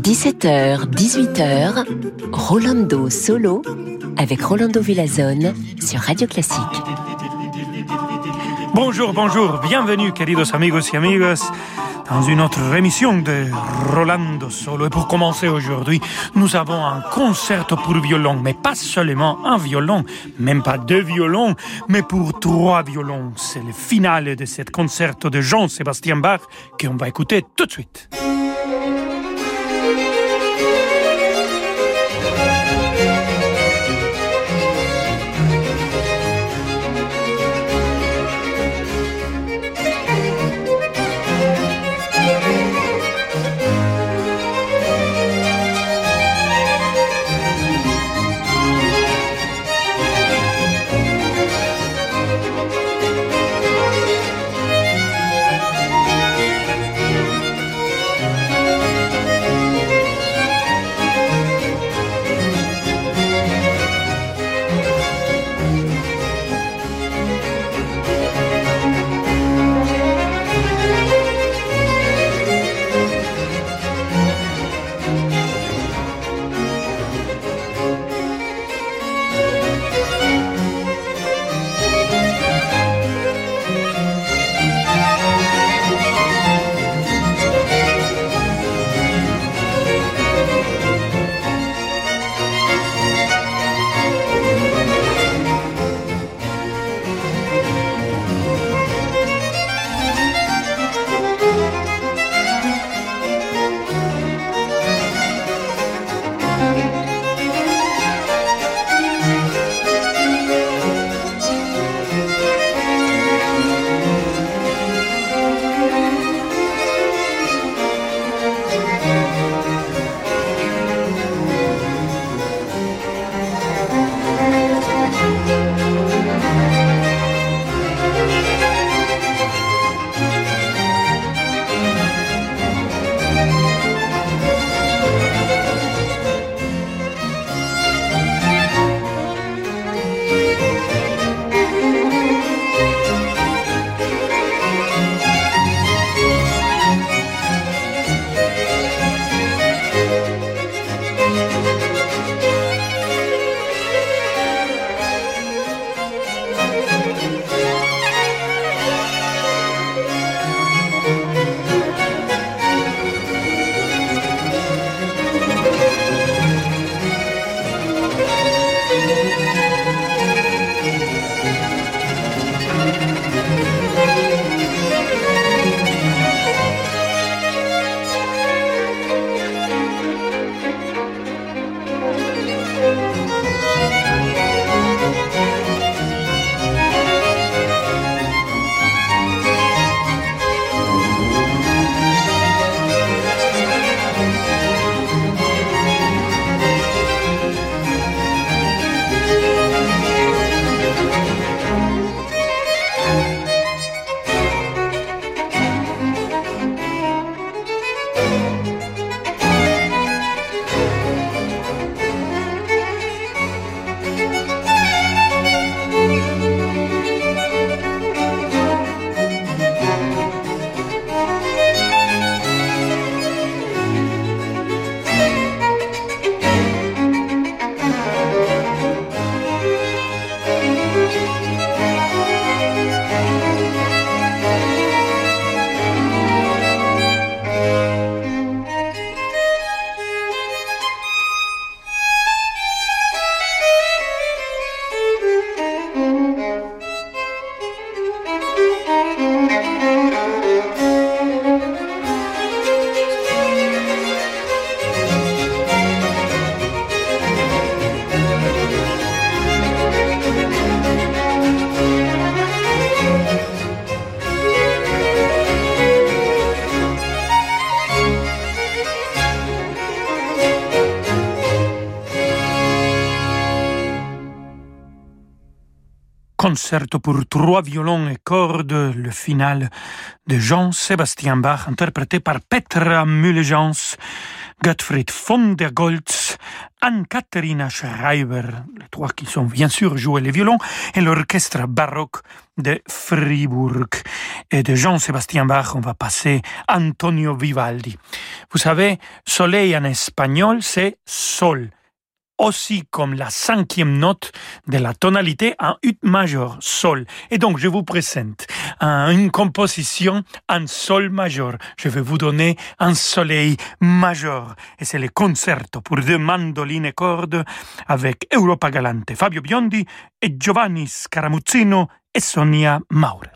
[0.00, 1.84] 17h, 18h,
[2.32, 3.60] Rolando Solo
[4.16, 5.52] avec Rolando Villazone
[5.82, 6.56] sur Radio Classique.
[8.74, 11.42] Bonjour, bonjour, bienvenue, queridos amigos y amigas
[12.08, 13.46] dans une autre émission de
[13.94, 14.86] Rolando Solo.
[14.86, 16.00] Et pour commencer aujourd'hui,
[16.34, 20.04] nous avons un concert pour violon, mais pas seulement un violon,
[20.38, 21.54] même pas deux violons,
[21.88, 23.32] mais pour trois violons.
[23.36, 26.40] C'est le final de ce concerto de Jean-Sébastien Bach
[26.80, 28.08] qu'on va écouter tout de suite.
[276.54, 279.70] Concerto pour trois violons et cordes, le final
[280.28, 283.96] de Jean-Sébastien Bach, interprété par Petra Mulligans,
[284.62, 286.36] Gottfried von der Goltz,
[286.80, 288.44] Anne-Katharina Schreiber,
[288.78, 290.58] les trois qui sont bien sûr joués les violons,
[290.94, 292.22] et l'orchestre baroque
[292.56, 293.88] de Fribourg.
[294.52, 297.98] Et de Jean-Sébastien Bach, on va passer Antonio Vivaldi.
[298.52, 301.70] Vous savez, soleil en espagnol, c'est sol
[302.38, 304.32] aussi comme la cinquième note
[304.66, 307.06] de la tonalité en ut majeur, sol.
[307.30, 308.46] Et donc, je vous présente
[308.80, 311.56] une composition en sol majeur.
[311.78, 314.56] Je vais vous donner un soleil majeur.
[314.78, 317.44] Et c'est le concerto pour deux mandolines et cordes
[317.86, 319.84] avec Europa Galante, Fabio Biondi
[320.22, 323.30] et Giovanni Scaramuzzino et Sonia Maurer.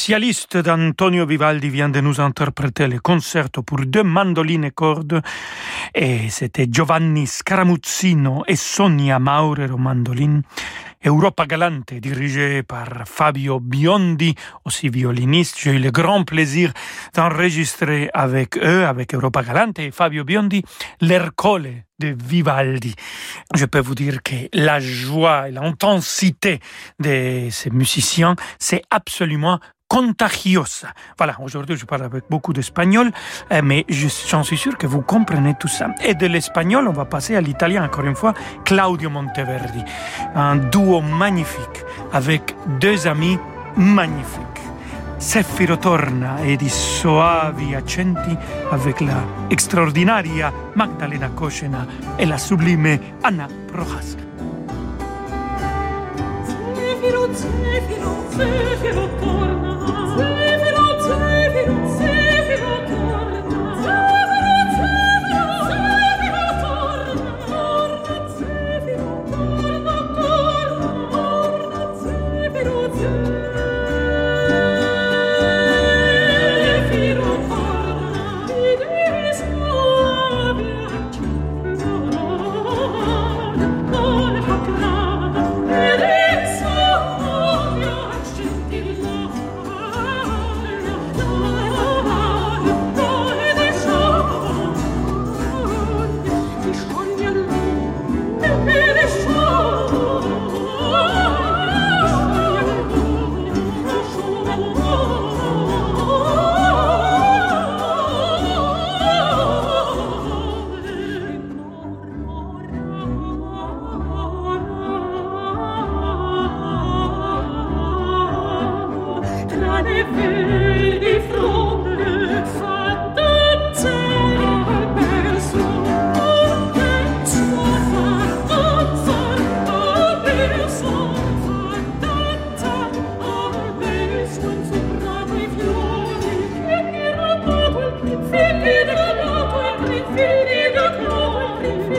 [0.00, 5.20] Des spécialistes d'Antonio Vivaldi vient de nous interpréter le concerto pour deux mandolines et cordes
[5.94, 10.42] et c'était Giovanni Scaramuzzino et Sonia Maurer aux mandolines.
[11.04, 15.58] Europa Galante, dirigé par Fabio Biondi, aussi violoniste.
[15.58, 16.72] J'ai eu le grand plaisir
[17.14, 20.62] d'enregistrer avec eux, avec Europa Galante et Fabio Biondi,
[21.02, 22.94] l'Ercole de Vivaldi.
[23.54, 26.60] Je peux vous dire que la joie et l'intensité
[26.98, 29.58] de ces musiciens, c'est absolument
[29.90, 30.94] contagiosa.
[31.18, 33.10] Voilà, aujourd'hui je parle avec beaucoup d'espagnol,
[33.52, 33.84] euh, mais
[34.28, 35.88] j'en suis sûr que vous comprenez tout ça.
[36.04, 38.32] Et de l'espagnol, on va passer à l'italien encore une fois,
[38.64, 39.82] Claudio Monteverdi.
[40.36, 43.36] Un duo magnifique avec deux amis
[43.76, 44.46] magnifiques.
[45.18, 48.34] Sefiro Torna e di soavi accenti
[48.70, 53.46] avec la extraordinaria Magdalena Koscena e la sublime Anna
[58.30, 59.59] Zefiro torna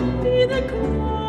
[0.01, 1.20] would be the cause.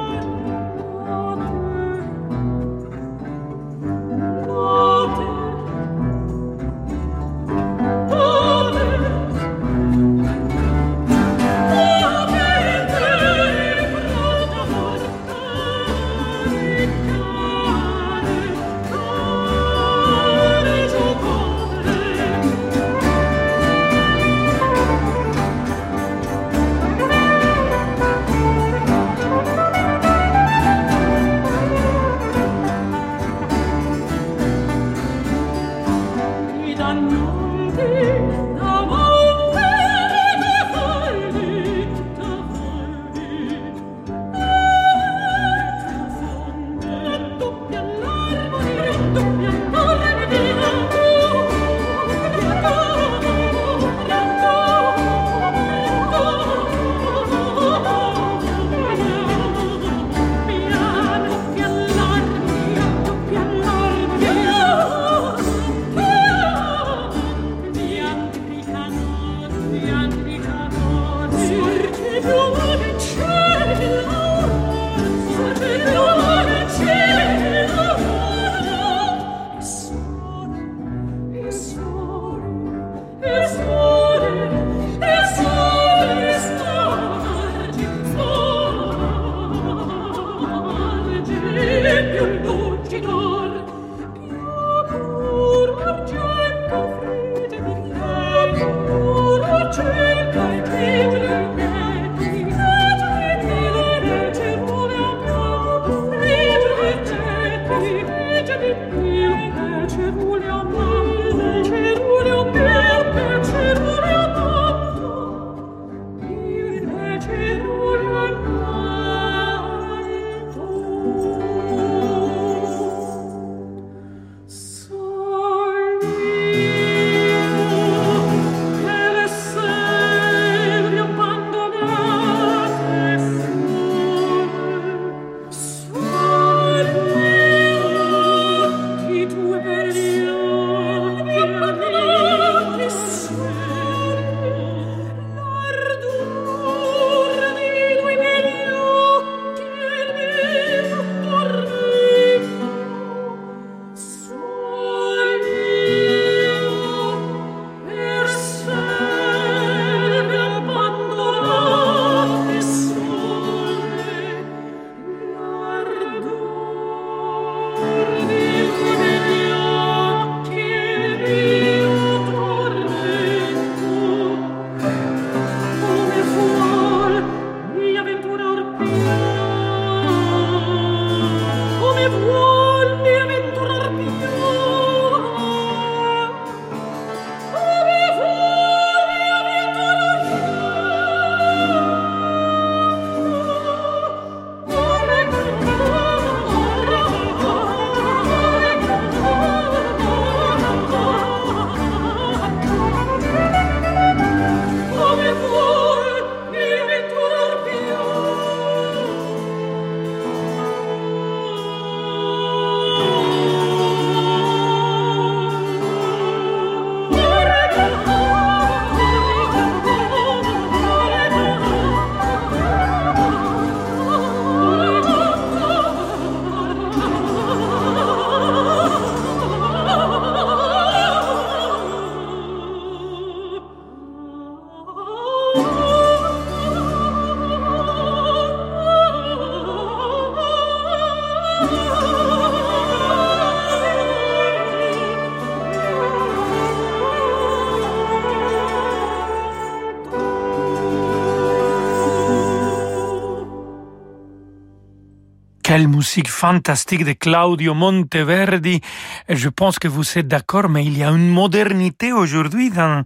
[255.73, 258.81] Quelle musique fantastique de Claudio Monteverdi.
[259.29, 263.05] Je pense que vous êtes d'accord, mais il y a une modernité aujourd'hui dans,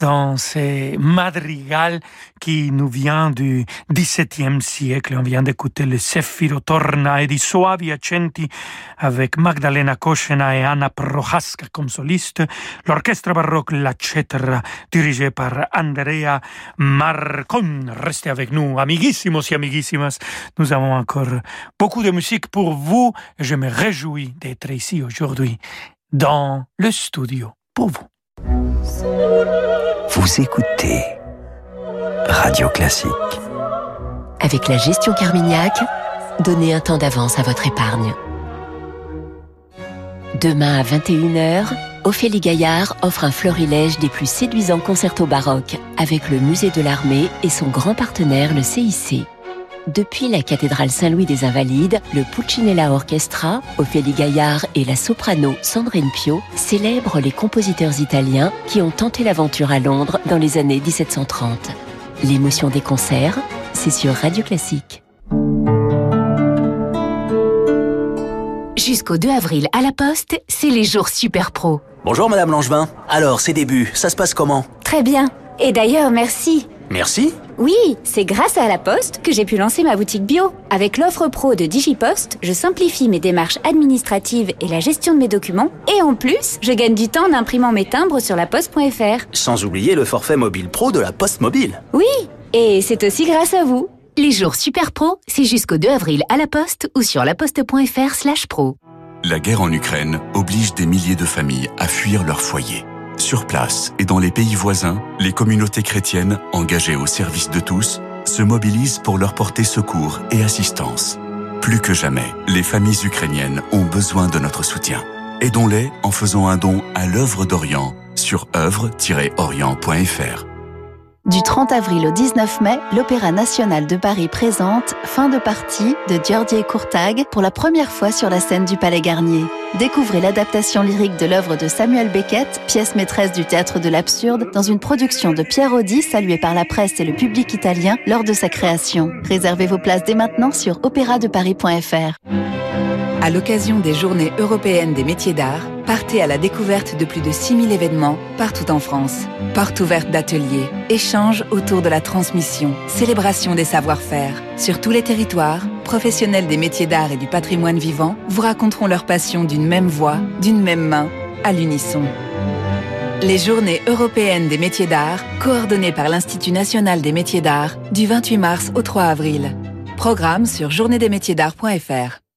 [0.00, 2.00] dans ces madrigals
[2.40, 5.14] qui nous vient du XVIIe siècle.
[5.18, 8.48] On vient d'écouter le Sefiro Torna et di Soavi Accenti
[8.96, 12.42] avec Magdalena Koschena et Anna Prohaska comme soliste.
[12.86, 16.40] L'orchestre baroque La Cetra, dirigé par Andrea
[16.78, 17.80] Marcon.
[17.88, 20.18] Restez avec nous, amiguissimos et amiguissimas.
[20.58, 21.42] Nous avons encore
[21.78, 25.58] beaucoup de musique pour vous je me réjouis d'être ici aujourd'hui
[26.12, 28.06] dans le studio pour vous.
[30.10, 31.04] Vous écoutez
[32.28, 33.10] Radio Classique.
[34.40, 35.78] Avec la gestion Carmignac,
[36.40, 38.14] donnez un temps d'avance à votre épargne.
[40.40, 41.66] Demain à 21h,
[42.04, 47.28] Ophélie Gaillard offre un florilège des plus séduisants concertos baroques avec le Musée de l'Armée
[47.42, 49.26] et son grand partenaire, le CIC.
[49.86, 56.10] Depuis la cathédrale Saint-Louis des Invalides, le Puccinella Orchestra, Ophélie Gaillard et la soprano Sandrine
[56.14, 61.70] Pio célèbrent les compositeurs italiens qui ont tenté l'aventure à Londres dans les années 1730.
[62.24, 63.38] L'émotion des concerts,
[63.72, 65.02] c'est sur Radio Classique.
[68.76, 71.80] Jusqu'au 2 avril à la Poste, c'est les jours super pro.
[72.04, 72.88] Bonjour Madame Langevin.
[73.08, 74.64] Alors, ces débuts, ça se passe comment?
[74.84, 75.28] Très bien.
[75.58, 76.68] Et d'ailleurs, merci.
[76.90, 80.52] Merci Oui, c'est grâce à la Poste que j'ai pu lancer ma boutique bio.
[80.70, 85.28] Avec l'offre pro de DigiPost, je simplifie mes démarches administratives et la gestion de mes
[85.28, 85.70] documents.
[85.96, 89.26] Et en plus, je gagne du temps en imprimant mes timbres sur la poste.fr.
[89.32, 91.82] Sans oublier le forfait mobile pro de la Poste Mobile.
[91.92, 92.06] Oui,
[92.52, 93.88] et c'est aussi grâce à vous.
[94.16, 98.46] Les jours super pro, c'est jusqu'au 2 avril à la Poste ou sur laposte.fr slash
[98.46, 98.76] pro.
[99.24, 102.84] La guerre en Ukraine oblige des milliers de familles à fuir leur foyer.
[103.18, 108.00] Sur place et dans les pays voisins, les communautés chrétiennes, engagées au service de tous,
[108.24, 111.18] se mobilisent pour leur porter secours et assistance.
[111.60, 115.02] Plus que jamais, les familles ukrainiennes ont besoin de notre soutien.
[115.40, 120.57] Aidons-les en faisant un don à l'œuvre d'Orient sur œuvre-orient.fr.
[121.28, 126.18] Du 30 avril au 19 mai, l'Opéra national de Paris présente Fin de partie de
[126.24, 129.44] Giorgi Courtag pour la première fois sur la scène du Palais Garnier.
[129.78, 134.62] Découvrez l'adaptation lyrique de l'œuvre de Samuel Beckett, pièce maîtresse du théâtre de l'absurde, dans
[134.62, 138.32] une production de Pierre Audi saluée par la presse et le public italien lors de
[138.32, 139.10] sa création.
[139.24, 142.57] Réservez vos places dès maintenant sur opéradeparis.fr.
[143.28, 147.30] À l'occasion des Journées européennes des métiers d'art, partez à la découverte de plus de
[147.30, 149.26] 6000 événements partout en France.
[149.52, 154.42] Portes ouvertes d'ateliers, échanges autour de la transmission, célébration des savoir-faire.
[154.56, 159.04] Sur tous les territoires, professionnels des métiers d'art et du patrimoine vivant vous raconteront leur
[159.04, 161.10] passion d'une même voix, d'une même main,
[161.44, 162.04] à l'unisson.
[163.20, 168.38] Les Journées européennes des métiers d'art, coordonnées par l'Institut national des métiers d'art, du 28
[168.38, 169.54] mars au 3 avril.
[169.98, 172.22] Programme sur journéesdesmétiers-d'art.fr.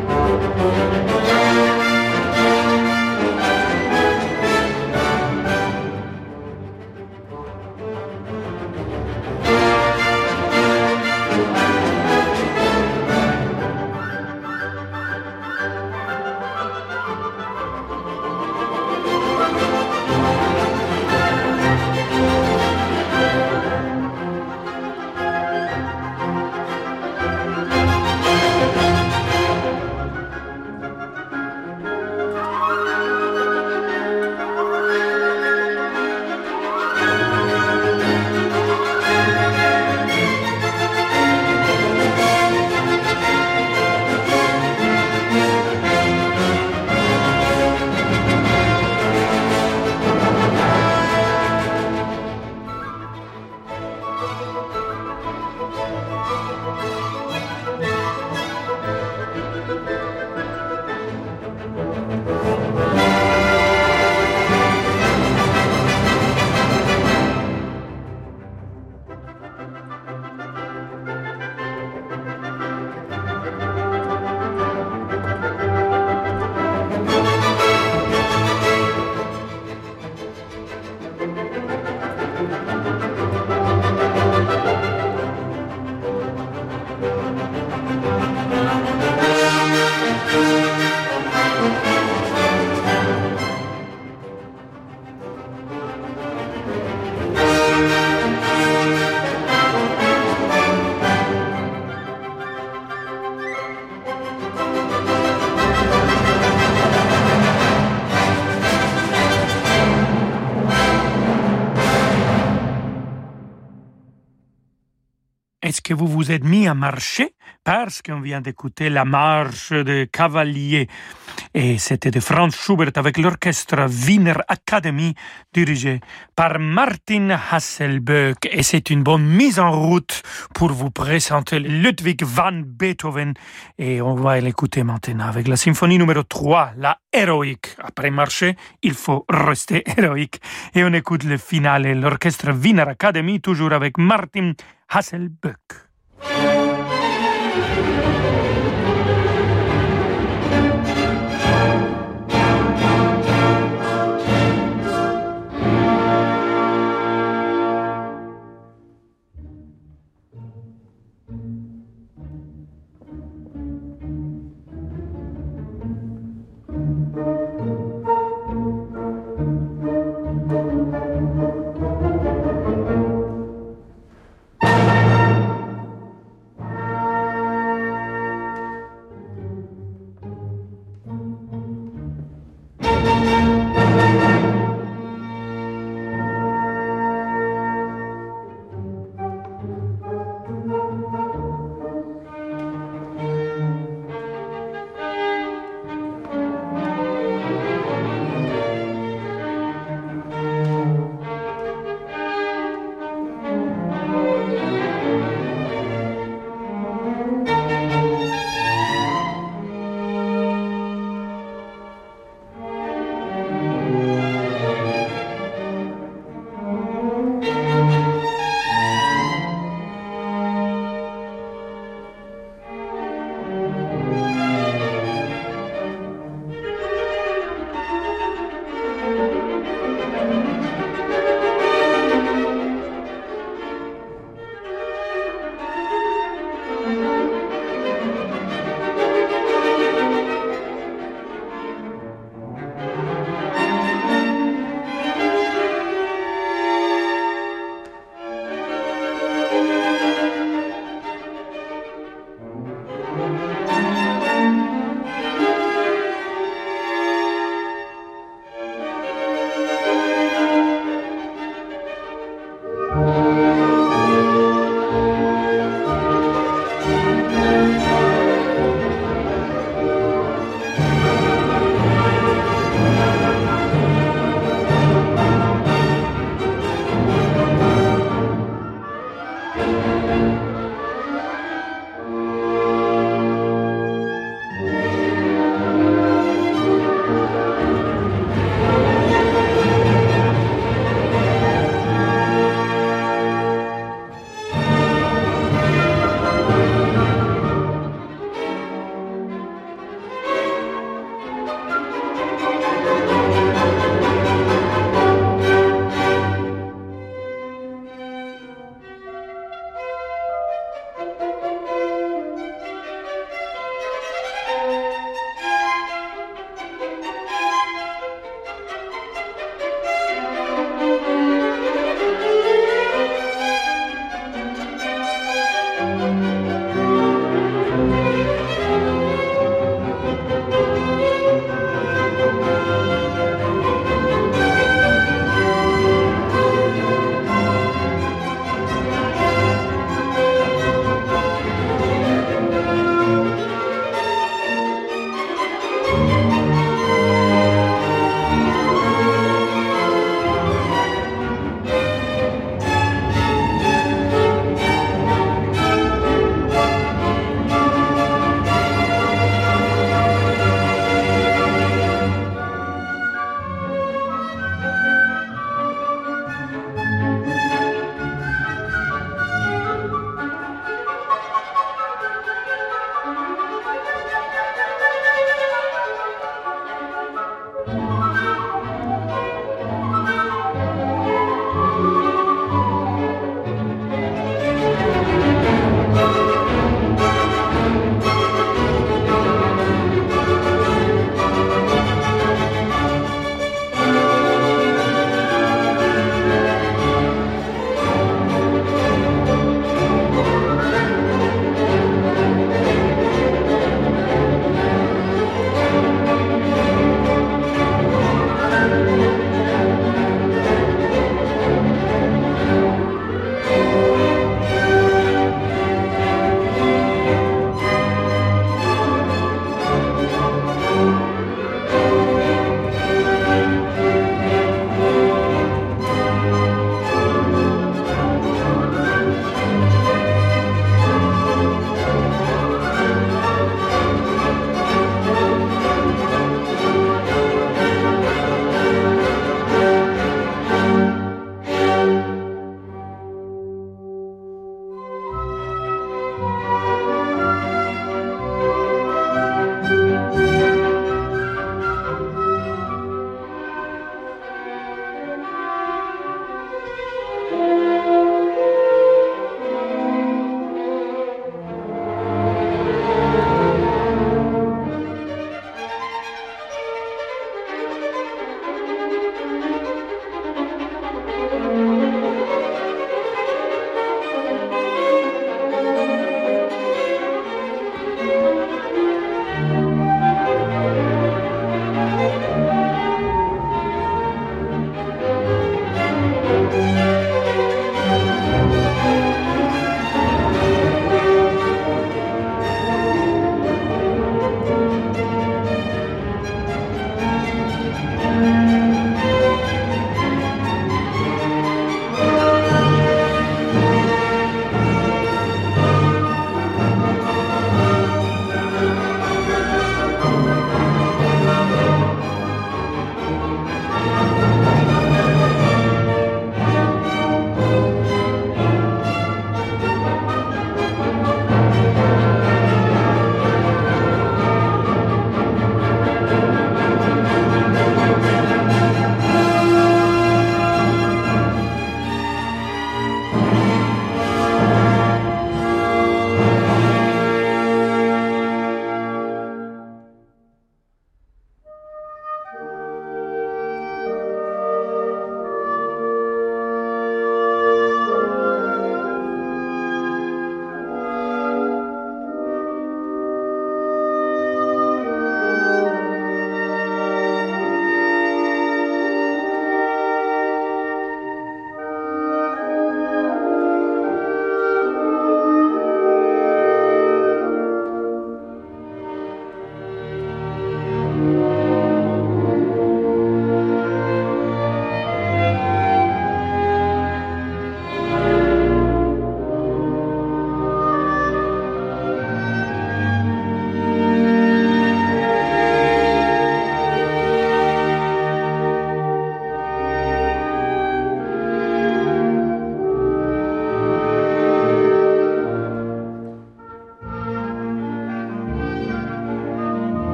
[115.83, 120.89] que vous vous êtes mis à marcher parce qu'on vient d'écouter la marche de cavaliers
[121.55, 125.15] et c'était de Franz Schubert avec l'orchestre Wiener Academy
[125.53, 126.01] dirigé
[126.35, 130.23] par Martin Hasselböck et c'est une bonne mise en route
[130.55, 133.35] pour vous présenter Ludwig van Beethoven.
[133.79, 137.77] Et on va l'écouter maintenant avec la symphonie numéro 3, la héroïque.
[137.83, 140.41] Après marcher, il faut rester héroïque.
[140.75, 144.53] Et on écoute le final et l'orchestre Wiener Academy toujours avec Martin
[144.93, 145.89] Hasselböck.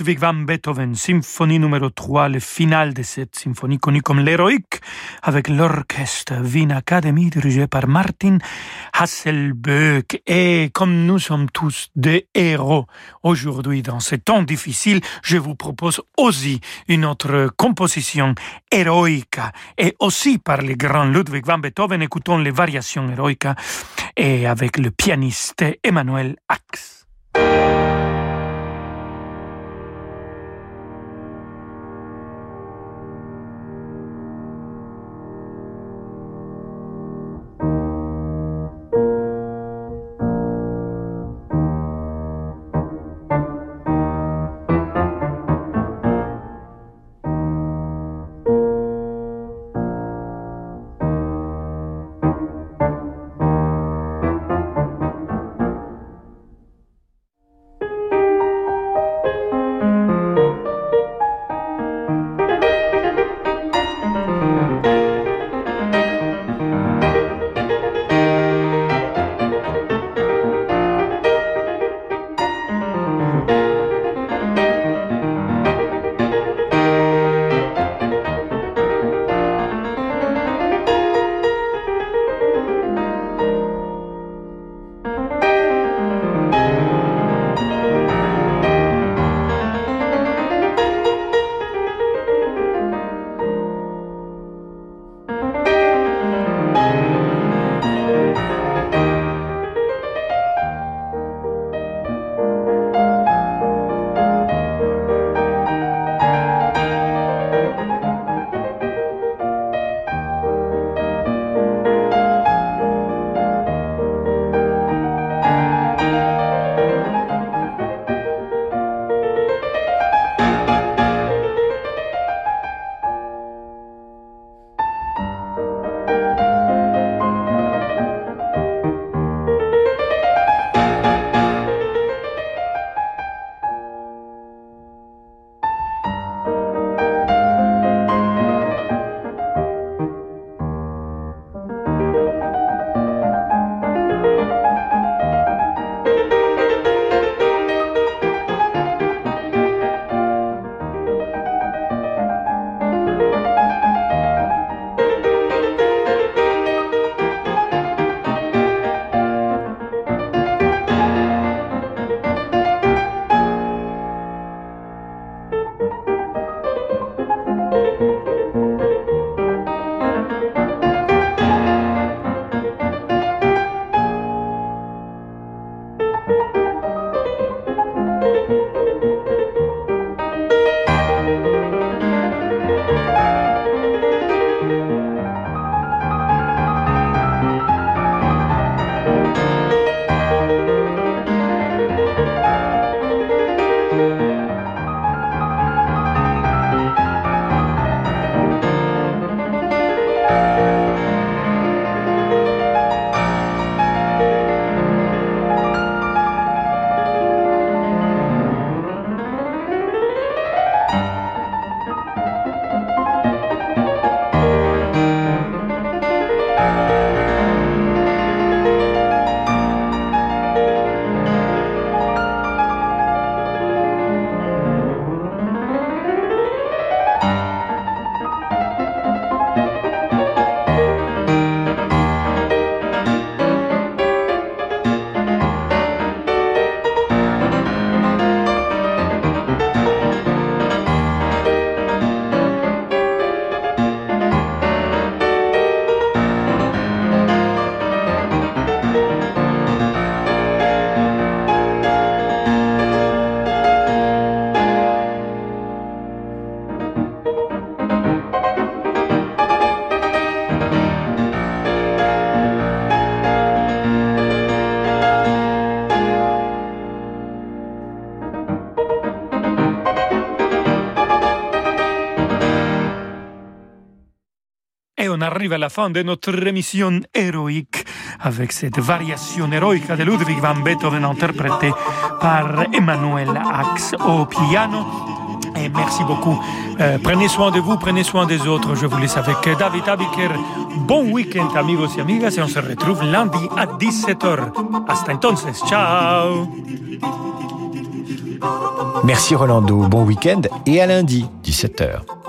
[0.00, 4.80] Ludwig van Beethoven, symphonie numéro 3, le final de cette symphonie connue comme l'héroïque,
[5.22, 8.38] avec l'orchestre Wien Academy dirigé par Martin
[8.94, 10.22] Hasselböck.
[10.26, 12.86] Et comme nous sommes tous des héros
[13.22, 18.34] aujourd'hui dans ces temps difficiles, je vous propose aussi une autre composition
[18.72, 19.38] héroïque
[19.76, 22.00] et aussi par le grand Ludwig van Beethoven.
[22.00, 23.48] Écoutons les variations héroïques
[24.16, 27.06] et avec le pianiste Emmanuel Axe.
[275.40, 277.86] Arrive à la fin de notre émission héroïque
[278.20, 281.72] avec cette variation héroïque de Ludwig van Beethoven interprétée
[282.20, 284.84] par Emmanuel Axe au piano.
[285.56, 286.38] Et merci beaucoup.
[286.78, 288.74] Euh, prenez soin de vous, prenez soin des autres.
[288.74, 290.28] Je vous laisse avec David Abiker.
[290.86, 294.52] Bon week-end, amigos y amigas, et on se retrouve lundi à 17h.
[294.88, 295.58] Hasta entonces.
[295.66, 296.48] Ciao.
[299.04, 302.19] Merci Rolando, bon week-end et à lundi, 17h.